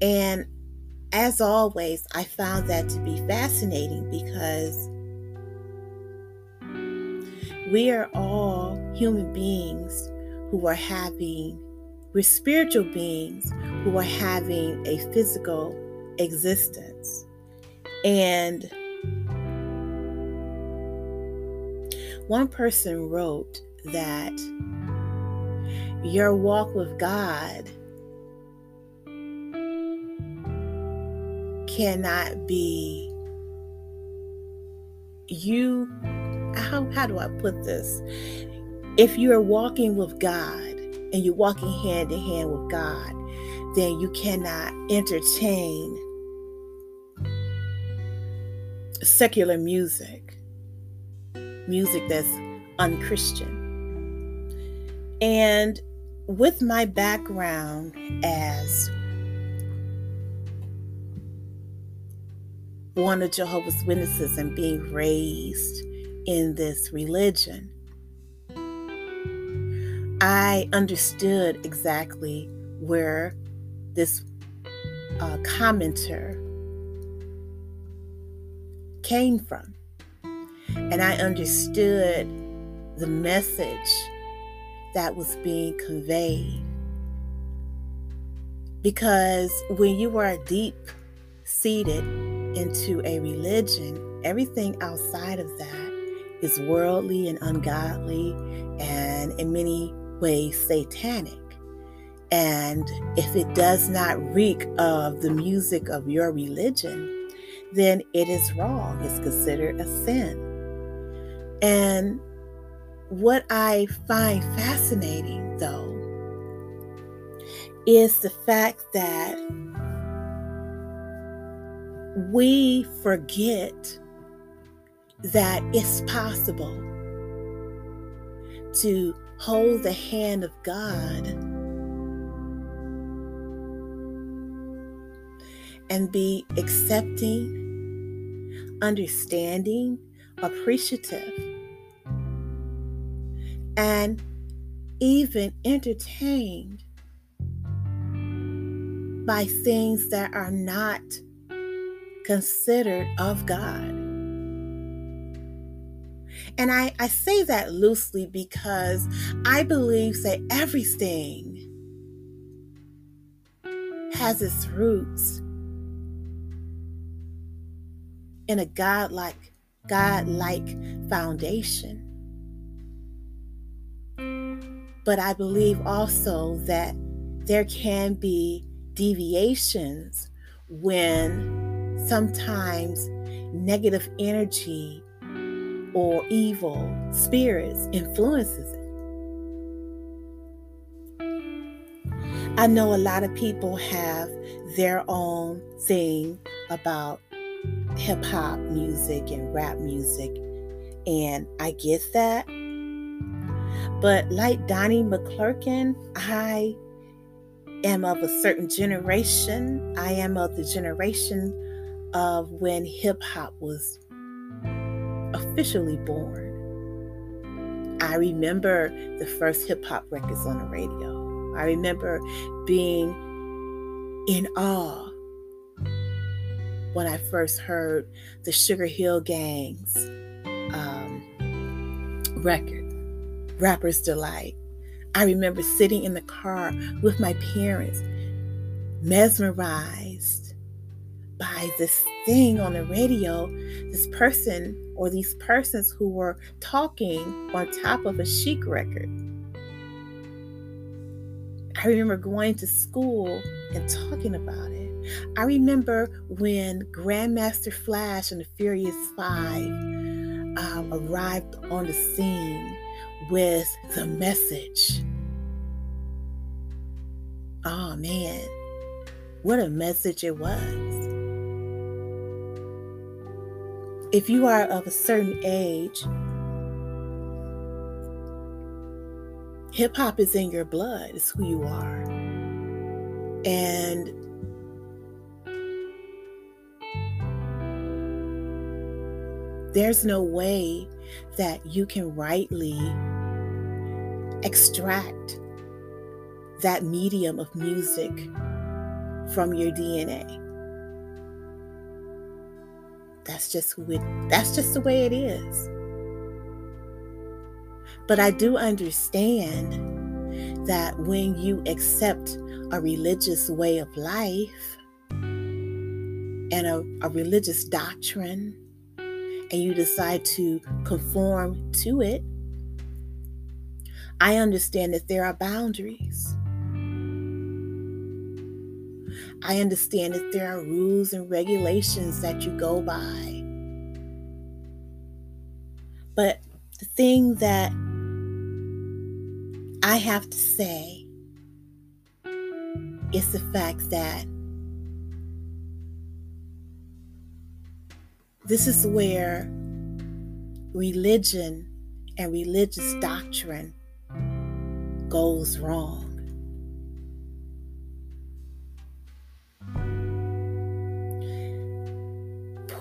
And 0.00 0.46
as 1.14 1.40
always, 1.40 2.04
I 2.12 2.24
found 2.24 2.68
that 2.68 2.88
to 2.88 2.98
be 2.98 3.16
fascinating 3.28 4.10
because 4.10 4.90
we 7.70 7.92
are 7.92 8.10
all 8.14 8.76
human 8.96 9.32
beings 9.32 10.10
who 10.50 10.66
are 10.66 10.74
having, 10.74 11.56
we're 12.12 12.24
spiritual 12.24 12.82
beings 12.92 13.52
who 13.84 13.96
are 13.96 14.02
having 14.02 14.84
a 14.88 14.98
physical 15.12 15.72
existence. 16.18 17.24
And 18.04 18.68
one 22.26 22.48
person 22.48 23.08
wrote 23.08 23.60
that 23.84 24.36
your 26.02 26.34
walk 26.34 26.74
with 26.74 26.98
God 26.98 27.70
cannot 31.76 32.46
be 32.46 33.10
you 35.28 35.88
how, 36.54 36.88
how 36.92 37.06
do 37.06 37.18
I 37.18 37.28
put 37.40 37.64
this? 37.64 38.00
If 38.96 39.18
you 39.18 39.32
are 39.32 39.40
walking 39.40 39.96
with 39.96 40.18
God 40.20 40.60
and 40.60 41.24
you're 41.24 41.34
walking 41.34 41.70
hand 41.82 42.12
in 42.12 42.20
hand 42.20 42.50
with 42.52 42.70
God, 42.70 43.12
then 43.74 43.98
you 43.98 44.10
cannot 44.10 44.72
entertain 44.90 46.00
secular 49.02 49.58
music, 49.58 50.38
music 51.66 52.08
that's 52.08 52.28
unchristian. 52.78 53.60
And 55.20 55.80
with 56.26 56.62
my 56.62 56.84
background 56.84 57.94
as 58.24 58.90
one 62.94 63.22
of 63.22 63.32
Jehovah's 63.32 63.84
Witnesses 63.84 64.38
and 64.38 64.54
being 64.54 64.92
raised 64.92 65.84
in 66.26 66.54
this 66.54 66.92
religion, 66.92 67.70
I 70.20 70.68
understood 70.72 71.66
exactly 71.66 72.48
where 72.80 73.34
this 73.94 74.22
uh, 75.20 75.38
commenter 75.38 76.40
came 79.02 79.40
from. 79.40 79.74
And 80.76 81.02
I 81.02 81.16
understood 81.16 82.28
the 82.96 83.06
message 83.08 83.90
that 84.94 85.16
was 85.16 85.34
being 85.36 85.76
conveyed. 85.78 86.62
Because 88.82 89.52
when 89.70 89.98
you 89.98 90.16
are 90.18 90.36
deep 90.44 90.76
seated 91.44 92.04
into 92.56 93.00
a 93.04 93.20
religion, 93.20 94.20
everything 94.24 94.80
outside 94.82 95.38
of 95.38 95.48
that 95.58 96.38
is 96.42 96.58
worldly 96.60 97.28
and 97.28 97.38
ungodly 97.42 98.32
and 98.80 99.38
in 99.40 99.52
many 99.52 99.92
ways 100.20 100.66
satanic. 100.66 101.38
And 102.30 102.88
if 103.16 103.36
it 103.36 103.54
does 103.54 103.88
not 103.88 104.22
reek 104.34 104.66
of 104.78 105.22
the 105.22 105.30
music 105.30 105.88
of 105.88 106.08
your 106.08 106.32
religion, 106.32 107.30
then 107.72 108.02
it 108.12 108.28
is 108.28 108.52
wrong. 108.54 109.00
It's 109.02 109.20
considered 109.20 109.80
a 109.80 110.04
sin. 110.04 110.40
And 111.62 112.20
what 113.08 113.44
I 113.50 113.86
find 114.08 114.42
fascinating, 114.56 115.58
though, 115.58 115.92
is 117.86 118.20
the 118.20 118.30
fact 118.30 118.80
that 118.94 119.38
we 122.16 122.84
forget 123.02 123.98
that 125.22 125.62
it's 125.72 126.00
possible 126.02 126.74
to 128.74 129.14
hold 129.38 129.82
the 129.82 129.92
hand 129.92 130.44
of 130.44 130.50
God 130.62 131.26
and 135.90 136.10
be 136.10 136.46
accepting, 136.56 137.60
understanding, 138.82 139.98
appreciative, 140.38 141.32
and 143.76 144.22
even 145.00 145.52
entertained 145.64 146.84
by 149.26 149.44
things 149.44 150.10
that 150.10 150.32
are 150.34 150.50
not 150.50 151.00
considered 152.24 153.06
of 153.18 153.46
God. 153.46 153.90
And 156.58 156.70
I, 156.70 156.92
I 156.98 157.08
say 157.08 157.44
that 157.44 157.72
loosely 157.72 158.26
because 158.26 159.06
I 159.46 159.62
believe 159.62 160.22
that 160.22 160.40
everything 160.50 161.70
has 164.14 164.42
its 164.42 164.66
roots 164.68 165.38
in 168.46 168.58
a 168.58 168.66
godlike, 168.66 169.52
God-like 169.88 171.08
foundation. 171.08 172.00
But 175.04 175.18
I 175.18 175.34
believe 175.34 175.84
also 175.86 176.56
that 176.66 176.94
there 177.46 177.64
can 177.64 178.14
be 178.14 178.64
deviations 178.94 180.30
when 180.68 181.63
sometimes 182.06 183.08
negative 183.52 184.08
energy 184.18 185.02
or 185.94 186.24
evil 186.28 186.92
spirits 187.12 187.88
influences 187.92 188.72
it. 188.72 188.80
I 192.56 192.66
know 192.66 192.94
a 192.94 192.98
lot 192.98 193.24
of 193.24 193.34
people 193.34 193.76
have 193.76 194.28
their 194.76 195.04
own 195.08 195.62
thing 195.86 196.38
about 196.70 197.20
hip 197.96 198.24
hop 198.24 198.58
music 198.58 199.30
and 199.30 199.52
rap 199.54 199.78
music, 199.78 200.30
and 201.06 201.46
I 201.60 201.72
get 201.72 202.00
that. 202.12 202.46
But 204.00 204.30
like 204.30 204.66
Donnie 204.68 205.02
McClurkin, 205.02 205.94
I 206.16 206.76
am 207.84 208.04
of 208.04 208.18
a 208.18 208.28
certain 208.40 208.68
generation. 208.68 209.94
I 209.98 210.12
am 210.12 210.36
of 210.36 210.56
the 210.56 210.64
generation 210.64 211.63
of 212.14 212.50
when 212.50 212.84
hip 212.84 213.22
hop 213.22 213.54
was 213.60 213.98
officially 215.34 215.96
born. 215.98 216.52
I 218.00 218.14
remember 218.16 218.88
the 219.18 219.26
first 219.26 219.66
hip 219.66 219.84
hop 219.84 220.06
records 220.10 220.46
on 220.46 220.58
the 220.58 220.64
radio. 220.66 221.54
I 221.56 221.64
remember 221.64 222.20
being 222.66 223.10
in 224.28 224.46
awe 224.56 225.10
when 226.92 227.06
I 227.06 227.18
first 227.30 227.58
heard 227.60 228.08
the 228.44 228.52
Sugarhill 228.52 229.24
Gang's 229.24 229.96
um, 230.72 232.22
record, 232.36 233.60
Rapper's 233.60 234.00
Delight. 234.00 234.54
I 235.16 235.24
remember 235.24 235.62
sitting 235.62 236.04
in 236.04 236.14
the 236.14 236.22
car 236.22 236.72
with 237.02 237.20
my 237.20 237.34
parents, 237.54 238.02
mesmerized 239.02 240.03
by 241.38 241.70
this 241.78 242.04
thing 242.26 242.60
on 242.60 242.74
the 242.74 242.84
radio, 242.84 243.46
this 243.90 244.06
person 244.08 244.80
or 244.96 245.10
these 245.10 245.34
persons 245.34 245.90
who 245.90 246.08
were 246.08 246.38
talking 246.60 247.20
on 247.54 247.70
top 247.82 248.04
of 248.06 248.20
a 248.20 248.26
Chic 248.26 248.66
record. 248.66 249.08
I 251.82 251.88
remember 251.88 252.16
going 252.16 252.54
to 252.56 252.66
school 252.66 253.42
and 253.74 253.88
talking 253.88 254.34
about 254.34 254.70
it. 254.70 254.84
I 255.36 255.42
remember 255.42 256.22
when 256.28 256.82
Grandmaster 256.92 257.72
Flash 257.72 258.30
and 258.30 258.40
the 258.40 258.46
Furious 258.56 258.94
Five 259.16 259.66
um, 259.66 260.88
arrived 260.92 261.56
on 261.70 261.86
the 261.86 261.92
scene 261.92 262.76
with 263.28 263.68
the 263.94 264.06
message. 264.06 265.02
Oh 267.64 267.96
man, 267.96 268.46
what 269.42 269.58
a 269.58 269.68
message 269.68 270.24
it 270.24 270.38
was. 270.38 270.93
If 274.14 274.30
you 274.30 274.46
are 274.46 274.62
of 274.66 274.86
a 274.86 274.92
certain 274.92 275.40
age, 275.42 276.04
hip 279.76 279.96
hop 279.96 280.20
is 280.20 280.36
in 280.36 280.52
your 280.52 280.64
blood, 280.64 281.10
it's 281.14 281.32
who 281.32 281.44
you 281.44 281.64
are. 281.64 282.02
And 283.44 284.06
there's 289.74 290.04
no 290.04 290.22
way 290.22 290.86
that 291.36 291.66
you 291.66 291.84
can 291.84 292.14
rightly 292.14 292.78
extract 294.44 295.40
that 296.60 296.84
medium 296.84 297.40
of 297.40 297.52
music 297.56 298.12
from 299.34 299.54
your 299.54 299.72
DNA. 299.72 300.43
That's 303.24 303.50
just 303.50 303.72
who 303.72 303.90
it 303.90 304.00
that's 304.28 304.54
just 304.54 304.74
the 304.74 304.80
way 304.80 305.06
it 305.06 305.12
is. 305.12 305.68
But 308.06 308.18
I 308.20 308.30
do 308.30 308.56
understand 308.56 309.72
that 310.66 310.98
when 310.98 311.38
you 311.38 311.62
accept 311.66 312.36
a 312.70 312.80
religious 312.80 313.48
way 313.48 313.78
of 313.78 313.96
life 313.96 314.76
and 315.10 316.52
a, 316.52 316.82
a 317.02 317.08
religious 317.08 317.64
doctrine 317.64 318.54
and 318.98 319.52
you 319.52 319.74
decide 319.74 320.24
to 320.24 320.60
conform 320.84 321.72
to 321.72 322.02
it, 322.02 322.22
I 324.20 324.36
understand 324.36 324.94
that 324.94 325.08
there 325.08 325.24
are 325.24 325.34
boundaries. 325.34 326.33
I 329.46 329.60
understand 329.60 330.14
that 330.14 330.32
there 330.32 330.56
are 330.56 330.62
rules 330.62 331.12
and 331.12 331.30
regulations 331.30 332.22
that 332.22 332.40
you 332.42 332.50
go 332.52 332.80
by. 332.80 333.42
But 336.16 336.40
the 336.80 336.86
thing 336.86 337.34
that 337.36 337.70
I 339.82 339.96
have 339.96 340.30
to 340.30 340.36
say 340.38 341.06
is 343.12 343.32
the 343.32 343.40
fact 343.52 343.90
that 343.90 344.26
this 348.46 348.66
is 348.66 348.86
where 348.86 349.46
religion 350.72 351.68
and 352.16 352.32
religious 352.32 352.94
doctrine 352.94 353.74
goes 355.08 355.58
wrong. 355.58 356.03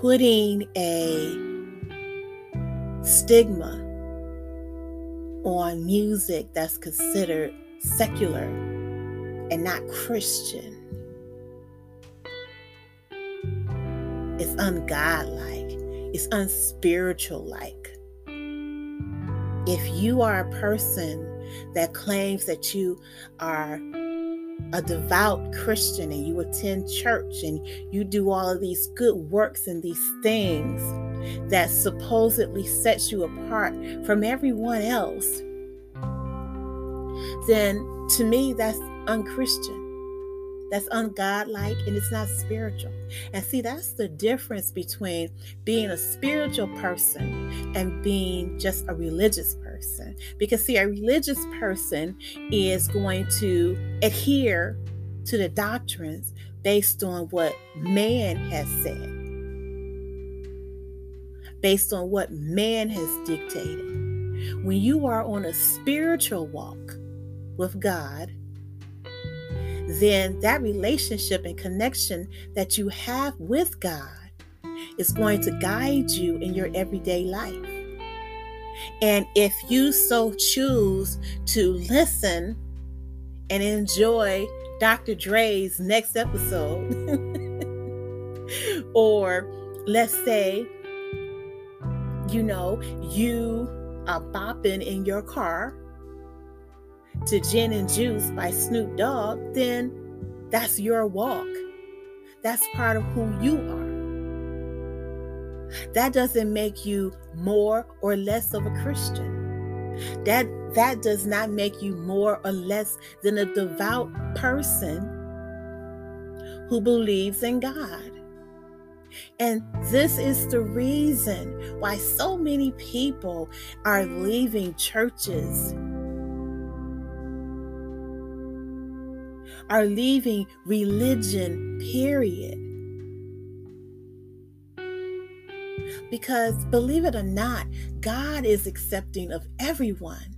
Putting 0.04 0.68
a 0.76 1.32
stigma 3.06 3.80
on 5.46 5.86
music 5.86 6.48
that's 6.52 6.78
considered 6.78 7.54
secular 7.80 8.44
and 9.50 9.64
not 9.64 9.82
Christian 9.88 10.74
is 14.42 14.54
ungodlike, 14.58 15.72
it's 16.14 16.28
unspiritual 16.34 17.46
like. 17.46 17.98
If 19.66 19.88
you 19.96 20.22
are 20.22 20.42
a 20.42 20.52
person 20.60 21.26
that 21.76 21.94
claims 21.94 22.44
that 22.48 22.76
you 22.76 23.00
are 23.40 23.80
a 24.74 24.82
devout 24.82 25.54
Christian 25.54 26.12
and 26.12 26.26
you 26.26 26.40
attend 26.40 26.90
church 26.90 27.44
and 27.44 27.66
you 27.92 28.04
do 28.04 28.32
all 28.32 28.50
of 28.50 28.60
these 28.60 28.88
good 28.96 29.16
works 29.16 29.68
and 29.68 29.84
these 29.84 30.12
things 30.24 30.82
that 31.50 31.70
supposedly 31.70 32.66
sets 32.66 33.12
you 33.12 33.24
apart 33.24 33.76
from 34.06 34.24
everyone 34.24 34.82
else, 34.82 35.42
then 37.48 37.86
to 38.18 38.24
me 38.24 38.54
that's 38.54 38.80
unchristian. 39.08 39.80
That's 40.72 40.90
ungodlike 40.90 41.86
and 41.86 41.96
it's 41.96 42.12
not 42.12 42.28
spiritual. 42.28 42.92
And 43.32 43.46
see, 43.46 43.62
that's 43.62 43.94
the 43.94 44.08
difference 44.08 44.72
between 44.72 45.30
being 45.66 45.92
a 45.92 45.98
spiritual 45.98 46.68
person 46.80 47.76
and 47.76 48.02
being 48.02 48.58
just 48.58 48.86
a 48.88 48.96
religious 48.96 49.56
person. 49.84 50.16
Because, 50.38 50.66
see, 50.66 50.78
a 50.78 50.88
religious 50.88 51.40
person 51.60 52.18
is 52.52 52.88
going 52.88 53.28
to 53.40 53.78
adhere 54.02 54.78
to 55.26 55.38
the 55.38 55.50
doctrines 55.50 56.34
based 56.64 57.04
on 57.04 57.28
what 57.28 57.56
man 57.76 58.38
has 58.38 58.68
said, 58.84 59.10
based 61.62 61.94
on 61.94 62.10
what 62.10 62.32
man 62.32 62.90
has 62.90 63.28
dictated. 63.28 64.64
When 64.64 64.78
you 64.78 65.06
are 65.06 65.24
on 65.24 65.46
a 65.46 65.54
spiritual 65.54 66.48
walk 66.48 66.96
with 67.58 67.80
God, 67.80 68.32
then 70.00 70.40
that 70.40 70.62
relationship 70.62 71.46
and 71.46 71.58
connection 71.58 72.28
that 72.56 72.78
you 72.78 72.88
have 72.90 73.34
with 73.38 73.80
God 73.80 74.10
is 74.98 75.12
going 75.12 75.42
to 75.42 75.52
guide 75.60 76.10
you 76.12 76.38
in 76.38 76.54
your 76.54 76.70
everyday 76.74 77.26
life. 77.26 77.83
And 79.02 79.28
if 79.36 79.54
you 79.70 79.92
so 79.92 80.34
choose 80.34 81.18
to 81.48 81.74
listen 81.90 82.58
and 83.50 83.64
enjoy 83.64 84.46
Dr. 84.80 85.16
Dre's 85.16 85.80
next 85.80 86.16
episode, 86.16 86.92
or 88.94 89.48
let's 89.86 90.14
say, 90.26 90.66
you 92.30 92.44
know, 92.44 92.82
you 93.10 93.70
are 94.08 94.22
bopping 94.22 94.82
in 94.82 95.06
your 95.06 95.22
car 95.22 95.76
to 97.28 97.40
Gin 97.40 97.72
and 97.72 97.92
Juice 97.92 98.32
by 98.32 98.52
Snoop 98.52 98.98
Dogg, 98.98 99.54
then 99.54 99.92
that's 100.50 100.80
your 100.80 101.08
walk. 101.08 101.48
That's 102.42 102.66
part 102.74 102.98
of 102.98 103.04
who 103.14 103.34
you 103.42 103.58
are. 103.72 103.83
That 105.94 106.14
doesn't 106.14 106.52
make 106.52 106.86
you 106.86 107.14
more 107.36 107.88
or 108.02 108.16
less 108.16 108.54
of 108.54 108.66
a 108.66 108.82
Christian. 108.82 109.94
That 110.26 110.48
that 110.76 111.02
does 111.02 111.26
not 111.26 111.52
make 111.52 111.82
you 111.82 111.96
more 111.96 112.40
or 112.44 112.52
less 112.52 112.98
than 113.22 113.38
a 113.38 113.54
devout 113.54 114.12
person 114.36 115.02
who 116.68 116.82
believes 116.82 117.44
in 117.44 117.60
God. 117.60 118.12
And 119.40 119.62
this 119.92 120.18
is 120.18 120.48
the 120.48 120.62
reason 120.62 121.80
why 121.80 121.98
so 121.98 122.36
many 122.36 122.72
people 122.72 123.50
are 123.86 124.06
leaving 124.06 124.74
churches 124.76 125.76
are 129.70 129.86
leaving 129.86 130.46
religion, 130.66 131.80
period. 131.80 132.63
Because 136.14 136.64
believe 136.66 137.06
it 137.06 137.16
or 137.16 137.24
not, 137.24 137.66
God 138.00 138.46
is 138.46 138.68
accepting 138.68 139.32
of 139.32 139.48
everyone. 139.60 140.36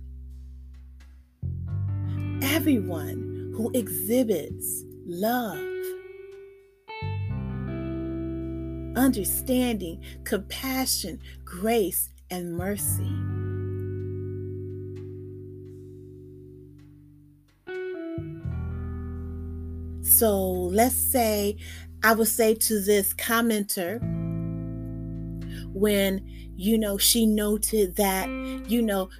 Everyone 2.40 3.52
who 3.54 3.70
exhibits 3.74 4.84
love, 5.04 5.58
understanding, 8.96 10.02
compassion, 10.24 11.20
grace, 11.44 12.08
and 12.30 12.56
mercy. 12.56 13.12
So 20.00 20.40
let's 20.42 20.94
say 20.94 21.58
I 22.02 22.14
would 22.14 22.28
say 22.28 22.54
to 22.54 22.80
this 22.80 23.12
commenter 23.12 24.00
when, 25.76 26.22
you 26.56 26.78
know, 26.78 26.96
she 26.96 27.26
noted 27.26 27.96
that, 27.96 28.28
you 28.68 28.82
know, 28.82 29.10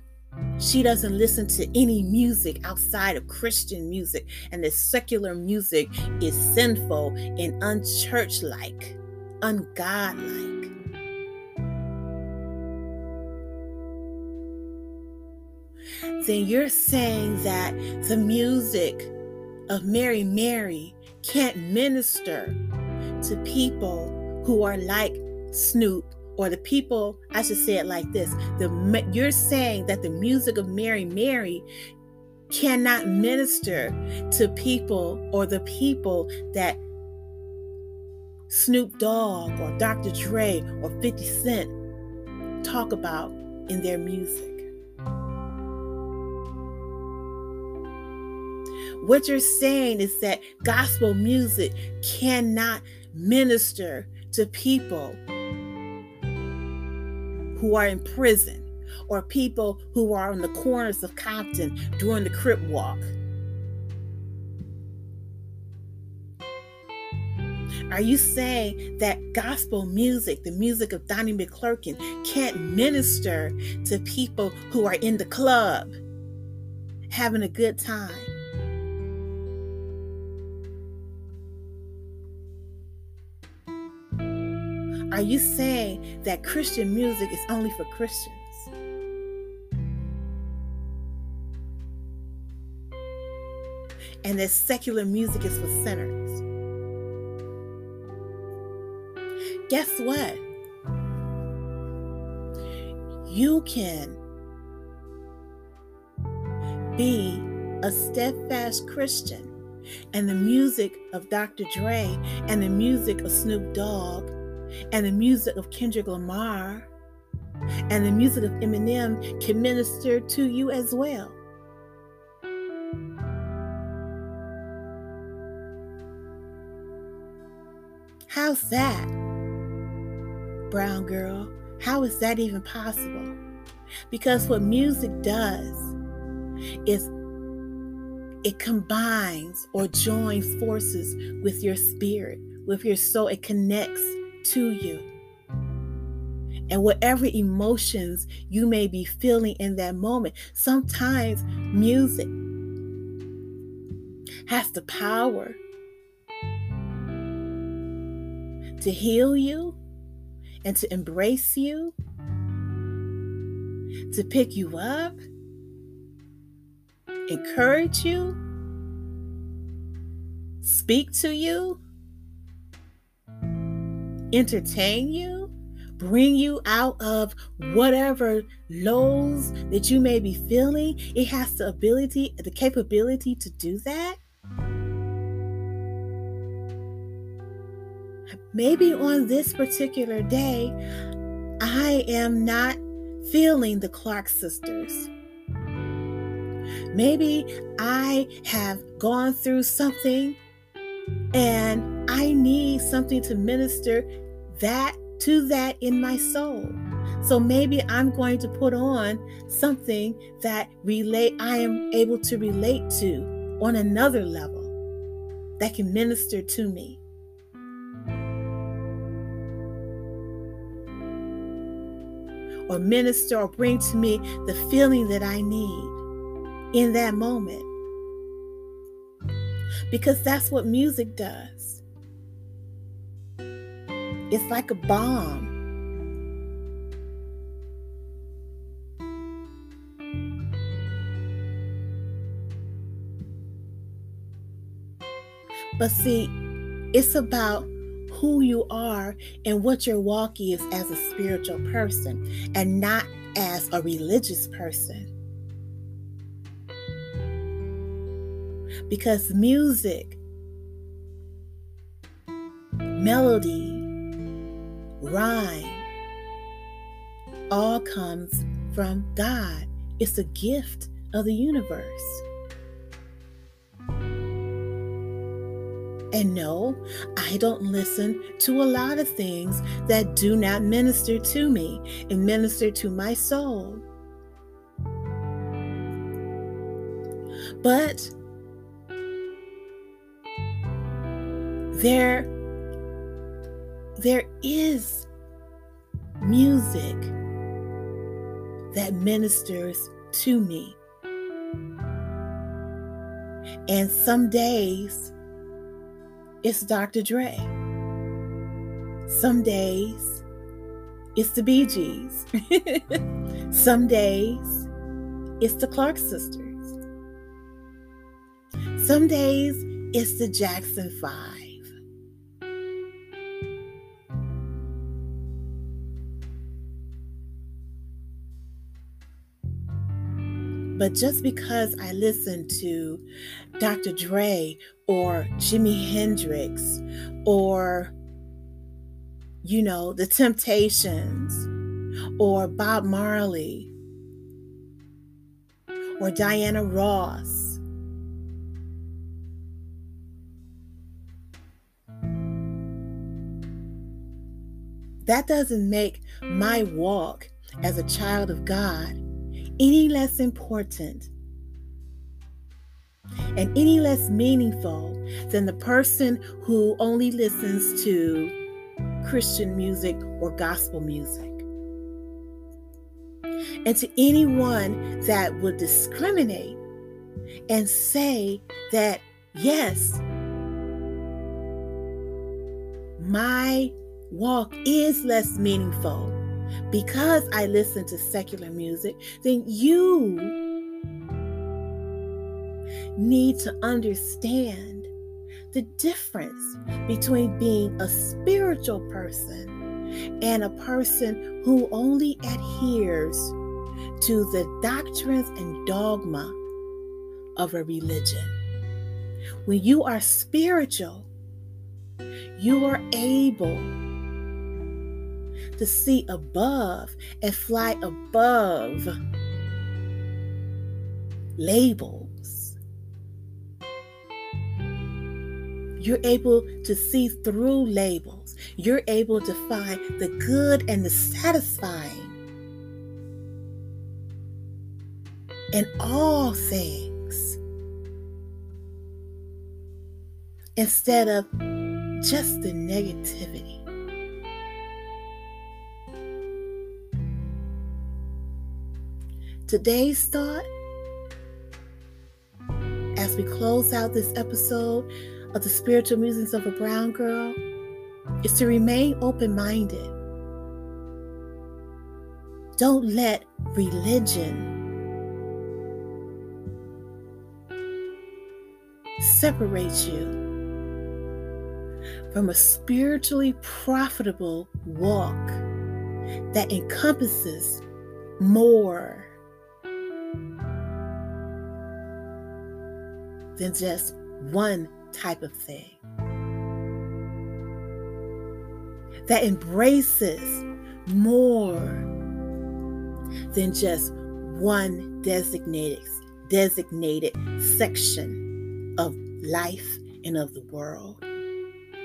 she 0.58 0.82
doesn't 0.82 1.16
listen 1.16 1.46
to 1.46 1.66
any 1.78 2.02
music 2.02 2.60
outside 2.64 3.16
of 3.16 3.26
Christian 3.28 3.88
music, 3.88 4.26
and 4.52 4.64
the 4.64 4.70
secular 4.70 5.34
music 5.34 5.88
is 6.20 6.34
sinful 6.54 7.14
and 7.16 7.62
unchurchlike, 7.62 8.98
ungodlike. 9.40 10.54
Then 16.26 16.46
you're 16.46 16.68
saying 16.68 17.42
that 17.44 17.72
the 18.08 18.16
music 18.16 19.10
of 19.68 19.84
Mary 19.84 20.24
Mary 20.24 20.94
can't 21.22 21.56
minister 21.56 22.54
to 23.22 23.36
people 23.44 24.42
who 24.44 24.62
are 24.62 24.76
like 24.76 25.14
Snoop 25.52 26.15
or 26.36 26.48
the 26.48 26.58
people 26.58 27.18
I 27.30 27.42
should 27.42 27.56
say 27.56 27.78
it 27.78 27.86
like 27.86 28.10
this 28.12 28.30
the 28.58 29.04
you're 29.12 29.30
saying 29.30 29.86
that 29.86 30.02
the 30.02 30.10
music 30.10 30.58
of 30.58 30.68
Mary 30.68 31.04
Mary 31.04 31.62
cannot 32.50 33.08
minister 33.08 33.90
to 34.32 34.48
people 34.50 35.28
or 35.32 35.46
the 35.46 35.60
people 35.60 36.30
that 36.54 36.78
Snoop 38.48 38.98
Dogg 38.98 39.58
or 39.60 39.76
Dr. 39.78 40.10
Dre 40.10 40.62
or 40.82 40.90
50 41.02 41.24
Cent 41.24 42.64
talk 42.64 42.92
about 42.92 43.30
in 43.68 43.82
their 43.82 43.98
music. 43.98 44.44
What 49.04 49.28
you're 49.28 49.40
saying 49.40 50.00
is 50.00 50.20
that 50.20 50.40
gospel 50.64 51.14
music 51.14 51.72
cannot 52.02 52.82
minister 53.14 54.08
to 54.32 54.46
people 54.46 55.16
who 57.58 57.76
are 57.76 57.86
in 57.86 57.98
prison 58.00 58.62
or 59.08 59.22
people 59.22 59.80
who 59.92 60.12
are 60.12 60.30
on 60.30 60.40
the 60.40 60.48
corners 60.48 61.02
of 61.02 61.14
Compton 61.16 61.78
during 61.98 62.24
the 62.24 62.30
Crip 62.30 62.60
Walk. 62.62 62.98
Are 67.92 68.00
you 68.00 68.16
saying 68.16 68.98
that 68.98 69.18
gospel 69.32 69.86
music, 69.86 70.42
the 70.42 70.50
music 70.50 70.92
of 70.92 71.06
Donnie 71.06 71.32
McClurkin, 71.32 71.96
can't 72.26 72.60
minister 72.60 73.50
to 73.84 73.98
people 74.00 74.50
who 74.70 74.86
are 74.86 74.94
in 74.94 75.16
the 75.16 75.24
club 75.24 75.92
having 77.10 77.42
a 77.42 77.48
good 77.48 77.78
time? 77.78 78.35
Are 85.16 85.22
you 85.22 85.38
saying 85.38 86.20
that 86.24 86.44
Christian 86.44 86.94
music 86.94 87.32
is 87.32 87.38
only 87.48 87.70
for 87.70 87.84
Christians? 87.86 88.34
And 94.24 94.38
that 94.38 94.50
secular 94.50 95.06
music 95.06 95.42
is 95.46 95.58
for 95.58 95.68
sinners? 95.84 96.42
Guess 99.70 100.00
what? 100.00 100.36
You 103.26 103.62
can 103.62 104.14
be 106.98 107.40
a 107.82 107.90
steadfast 107.90 108.86
Christian 108.86 109.50
and 110.12 110.28
the 110.28 110.34
music 110.34 110.92
of 111.14 111.30
Dr. 111.30 111.64
Dre 111.72 112.04
and 112.48 112.62
the 112.62 112.68
music 112.68 113.22
of 113.22 113.32
Snoop 113.32 113.72
Dogg 113.72 114.35
and 114.92 115.06
the 115.06 115.12
music 115.12 115.56
of 115.56 115.70
Kendrick 115.70 116.06
Lamar 116.06 116.88
and 117.90 118.04
the 118.04 118.10
music 118.10 118.44
of 118.44 118.50
Eminem 118.52 119.40
can 119.44 119.60
minister 119.60 120.20
to 120.20 120.44
you 120.44 120.70
as 120.70 120.94
well. 120.94 121.32
How's 128.28 128.68
that, 128.68 129.06
brown 130.70 131.06
girl? 131.06 131.48
How 131.80 132.02
is 132.02 132.18
that 132.18 132.38
even 132.38 132.60
possible? 132.62 133.34
Because 134.10 134.46
what 134.46 134.62
music 134.62 135.22
does 135.22 135.94
is 136.86 137.10
it 138.44 138.58
combines 138.58 139.66
or 139.72 139.88
joins 139.88 140.54
forces 140.60 141.16
with 141.42 141.62
your 141.62 141.76
spirit, 141.76 142.38
with 142.66 142.84
your 142.84 142.96
soul. 142.96 143.28
It 143.28 143.42
connects 143.42 144.02
to 144.52 144.70
you. 144.70 145.02
And 146.68 146.82
whatever 146.82 147.26
emotions 147.26 148.26
you 148.48 148.66
may 148.66 148.88
be 148.88 149.04
feeling 149.04 149.54
in 149.60 149.76
that 149.76 149.94
moment, 149.94 150.34
sometimes 150.52 151.44
music 151.44 152.28
has 154.48 154.70
the 154.72 154.82
power 154.82 155.54
to 158.80 158.90
heal 158.90 159.36
you 159.36 159.76
and 160.64 160.76
to 160.76 160.92
embrace 160.92 161.56
you, 161.56 161.94
to 164.12 164.24
pick 164.24 164.56
you 164.56 164.76
up, 164.76 165.14
encourage 167.28 168.04
you, 168.04 168.36
speak 170.62 171.12
to 171.12 171.34
you 171.34 171.80
entertain 174.32 175.08
you, 175.08 175.50
bring 175.96 176.36
you 176.36 176.60
out 176.66 177.00
of 177.00 177.34
whatever 177.72 178.42
lows 178.68 179.52
that 179.70 179.90
you 179.90 180.00
may 180.00 180.20
be 180.20 180.34
feeling. 180.34 180.94
It 180.98 181.26
has 181.28 181.56
the 181.56 181.68
ability, 181.68 182.34
the 182.38 182.50
capability 182.50 183.34
to 183.36 183.50
do 183.50 183.78
that. 183.80 184.16
Maybe 188.52 188.92
on 188.94 189.26
this 189.26 189.52
particular 189.52 190.22
day, 190.22 190.72
I 191.60 192.04
am 192.08 192.44
not 192.44 192.76
feeling 193.30 193.80
the 193.80 193.88
Clark 193.88 194.28
sisters. 194.28 195.08
Maybe 196.94 197.44
I 197.78 198.26
have 198.46 198.80
gone 198.98 199.34
through 199.34 199.62
something 199.62 200.36
and 201.34 202.10
I 202.10 202.32
need 202.32 202.80
something 202.80 203.22
to 203.22 203.34
minister 203.34 204.08
that 204.60 204.96
to 205.20 205.46
that 205.48 205.76
in 205.80 206.00
my 206.00 206.16
soul. 206.16 206.68
So 207.22 207.40
maybe 207.40 207.82
I'm 207.88 208.10
going 208.10 208.38
to 208.38 208.48
put 208.48 208.74
on 208.74 209.18
something 209.48 210.14
that 210.42 210.70
relate 210.84 211.34
I 211.40 211.58
am 211.58 211.92
able 211.92 212.18
to 212.20 212.38
relate 212.38 212.88
to 213.00 213.58
on 213.60 213.76
another 213.76 214.24
level 214.24 214.62
that 215.60 215.74
can 215.74 215.92
minister 215.92 216.42
to 216.42 216.68
me. 216.68 217.00
Or 222.68 222.78
minister 222.78 223.38
or 223.38 223.48
bring 223.48 223.78
to 223.78 223.96
me 223.96 224.18
the 224.46 224.54
feeling 224.70 225.08
that 225.08 225.22
I 225.22 225.40
need 225.40 226.74
in 226.74 226.92
that 226.92 227.14
moment 227.14 227.62
because 229.90 230.22
that's 230.22 230.50
what 230.50 230.66
music 230.66 231.16
does. 231.16 231.82
It's 233.38 234.50
like 234.50 234.70
a 234.70 234.74
balm. 234.74 235.46
But 245.78 245.90
see, 245.90 246.28
it's 246.94 247.14
about 247.14 247.66
who 248.10 248.40
you 248.40 248.66
are 248.70 249.14
and 249.44 249.62
what 249.62 249.86
your 249.86 250.00
walk 250.00 250.40
is 250.40 250.60
as 250.72 250.90
a 250.90 250.96
spiritual 251.10 251.58
person 251.70 252.50
and 252.54 252.80
not 252.80 253.04
as 253.36 253.68
a 253.72 253.82
religious 253.82 254.48
person. 254.48 255.15
Because 258.88 259.34
music, 259.34 260.16
melody, 262.78 263.72
rhyme, 265.02 265.64
all 267.50 267.80
comes 267.80 268.44
from 268.74 269.04
God. 269.14 269.66
It's 269.98 270.18
a 270.18 270.24
gift 270.24 270.88
of 271.14 271.24
the 271.24 271.34
universe. 271.34 272.22
And 276.12 276.34
no, 276.34 276.76
I 277.16 277.36
don't 277.36 277.62
listen 277.62 278.22
to 278.38 278.62
a 278.62 278.64
lot 278.64 278.98
of 278.98 279.08
things 279.08 279.60
that 279.86 280.16
do 280.16 280.36
not 280.36 280.62
minister 280.62 281.18
to 281.18 281.50
me 281.50 282.06
and 282.08 282.24
minister 282.24 282.70
to 282.70 282.88
my 282.90 283.12
soul. 283.12 283.78
But 287.62 288.08
there 291.76 292.22
there 293.98 294.24
is 294.42 295.06
music 296.22 296.96
that 298.74 298.92
ministers 298.94 299.90
to 300.12 300.40
me. 300.40 300.74
And 303.68 303.90
some 303.90 304.30
days 304.30 305.12
it's 306.42 306.60
Dr. 306.62 307.02
Dre. 307.02 307.36
Some 309.08 309.42
days 309.42 310.24
it's 311.16 311.30
the 311.30 311.42
Bee 311.42 311.66
Gees. 311.66 312.26
Some 313.50 313.86
days 313.86 314.68
it's 315.40 315.54
the 315.54 315.66
Clark 315.66 315.98
sisters. 315.98 316.74
Some 318.86 319.08
days 319.08 319.56
it's 319.94 320.18
the 320.18 320.28
Jackson 320.28 320.90
5 321.00 321.35
But 330.78 330.92
just 330.92 331.22
because 331.22 331.74
I 331.80 331.92
listen 331.92 332.46
to 332.60 333.00
Dr. 333.58 333.92
Dre 333.92 334.58
or 334.86 335.26
Jimi 335.36 335.90
Hendrix 335.90 336.80
or, 337.24 337.94
you 339.42 339.62
know, 339.62 339.94
The 339.94 340.06
Temptations 340.06 341.32
or 342.20 342.46
Bob 342.46 342.84
Marley 342.84 343.72
or 345.98 346.10
Diana 346.10 346.62
Ross. 346.62 347.58
That 355.06 355.26
doesn't 355.26 355.70
make 355.70 356.02
my 356.20 356.64
walk 356.64 357.30
as 357.62 357.78
a 357.78 357.84
child 357.84 358.28
of 358.28 358.44
God 358.44 359.05
any 359.58 359.88
less 359.88 360.20
important 360.20 361.08
and 363.36 363.56
any 363.56 363.80
less 363.80 364.10
meaningful 364.10 364.92
than 365.30 365.46
the 365.46 365.52
person 365.54 366.20
who 366.42 366.76
only 366.78 367.10
listens 367.10 367.82
to 367.84 368.30
Christian 369.08 369.56
music 369.56 369.96
or 370.20 370.30
gospel 370.30 370.80
music. 370.80 371.30
And 373.64 373.76
to 373.76 373.88
anyone 373.98 375.00
that 375.06 375.34
would 375.40 375.56
discriminate 375.56 376.56
and 377.48 377.68
say 377.68 378.40
that, 378.72 379.00
yes, 379.34 380.00
my 383.00 383.70
walk 384.10 384.54
is 384.64 385.04
less 385.04 385.38
meaningful 385.38 386.15
because 386.70 387.28
I 387.32 387.46
listen 387.46 387.84
to 387.86 387.98
secular 387.98 388.50
music, 388.50 388.96
then 389.22 389.44
you 389.46 390.16
need 392.96 393.38
to 393.40 393.56
understand 393.62 394.86
the 395.52 395.62
difference 395.78 396.56
between 396.86 397.38
being 397.38 397.80
a 397.80 397.88
spiritual 397.88 398.80
person 398.90 400.20
and 400.22 400.44
a 400.44 400.50
person 400.50 401.42
who 401.44 401.68
only 401.72 402.18
adheres 402.22 403.16
to 404.00 404.24
the 404.32 404.60
doctrines 404.62 405.28
and 405.38 405.66
dogma 405.66 406.32
of 407.36 407.54
a 407.54 407.64
religion. 407.64 408.24
When 409.46 409.62
you 409.62 409.84
are 409.84 410.00
spiritual, 410.00 411.04
you 412.38 412.64
are 412.66 412.80
able 412.92 413.56
to 415.58 415.66
see 415.66 416.04
above 416.08 416.94
and 417.22 417.34
fly 417.34 417.76
above 417.82 418.88
labels. 421.36 422.56
You're 425.78 426.00
able 426.02 426.42
to 426.64 426.74
see 426.74 427.08
through 427.08 427.66
labels. 427.66 428.34
You're 428.56 428.82
able 428.88 429.20
to 429.20 429.34
find 429.48 429.78
the 430.00 430.08
good 430.26 430.68
and 430.68 430.84
the 430.84 430.90
satisfying 430.90 432.02
in 435.52 435.66
all 435.78 436.34
things 436.34 437.38
instead 440.56 441.08
of 441.08 441.24
just 442.02 442.42
the 442.42 442.52
negativity. 442.52 443.55
Today's 449.48 450.04
thought, 450.06 450.44
as 452.98 453.14
we 453.14 453.22
close 453.22 453.72
out 453.72 453.94
this 453.94 454.12
episode 454.16 454.90
of 455.36 455.44
the 455.44 455.48
Spiritual 455.48 455.98
Musings 455.98 456.34
of 456.34 456.44
a 456.46 456.50
Brown 456.50 456.90
Girl, 456.90 457.32
is 458.24 458.32
to 458.38 458.46
remain 458.46 458.96
open 459.00 459.36
minded. 459.36 459.88
Don't 462.56 462.86
let 462.86 463.24
religion 463.54 464.52
separate 468.98 469.86
you 469.86 470.24
from 472.12 472.30
a 472.30 472.34
spiritually 472.34 473.32
profitable 473.42 474.48
walk 474.64 475.28
that 476.32 476.48
encompasses 476.50 477.62
more 478.18 478.95
than 483.36 483.54
just 483.54 483.94
one 484.30 484.68
type 484.92 485.22
of 485.22 485.32
thing. 485.32 485.70
That 489.06 489.22
embraces 489.22 490.44
more 490.88 491.54
than 493.34 493.54
just 493.54 493.92
one 494.40 495.02
designated 495.02 495.82
designated 496.28 497.14
section 497.40 498.74
of 498.78 498.94
life 499.22 499.66
and 500.04 500.16
of 500.16 500.34
the 500.34 500.42
world. 500.50 501.00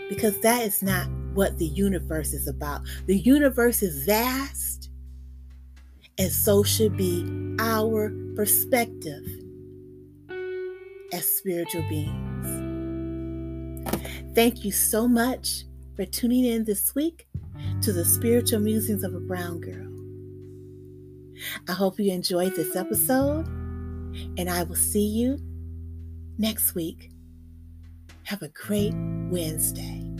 Because 0.10 0.40
that 0.42 0.64
is 0.64 0.82
not 0.82 1.08
what 1.34 1.58
the 1.58 1.68
universe 1.68 2.34
is 2.34 2.48
about. 2.48 2.82
The 3.06 3.18
universe 3.18 3.82
is 3.82 4.04
vast, 4.06 4.90
and 6.18 6.32
so 6.32 6.64
should 6.64 6.98
be 6.98 7.56
our 7.60 8.12
perspective 8.36 9.26
as 11.12 11.26
spiritual 11.26 11.84
beings. 11.89 12.32
Thank 14.34 14.63
you 14.63 14.71
so 14.71 15.08
much 15.08 15.65
for 15.95 16.06
tuning 16.06 16.45
in 16.45 16.63
this 16.63 16.95
week 16.95 17.28
to 17.82 17.91
the 17.91 18.06
Spiritual 18.06 18.60
Musings 18.60 19.04
of 19.04 19.13
a 19.13 19.19
Brown 19.19 19.60
Girl. 19.60 19.88
I 21.67 21.74
hope 21.74 22.00
you 22.00 22.12
enjoyed 22.12 22.56
this 22.56 22.76
episode, 22.76 23.47
and 24.38 24.50
I 24.50 24.63
will 24.63 24.76
see 24.76 25.06
you 25.06 25.39
next 26.38 26.76
week. 26.76 27.12
Have 28.24 28.41
a 28.41 28.50
great 28.50 28.93
Wednesday. 29.30 30.11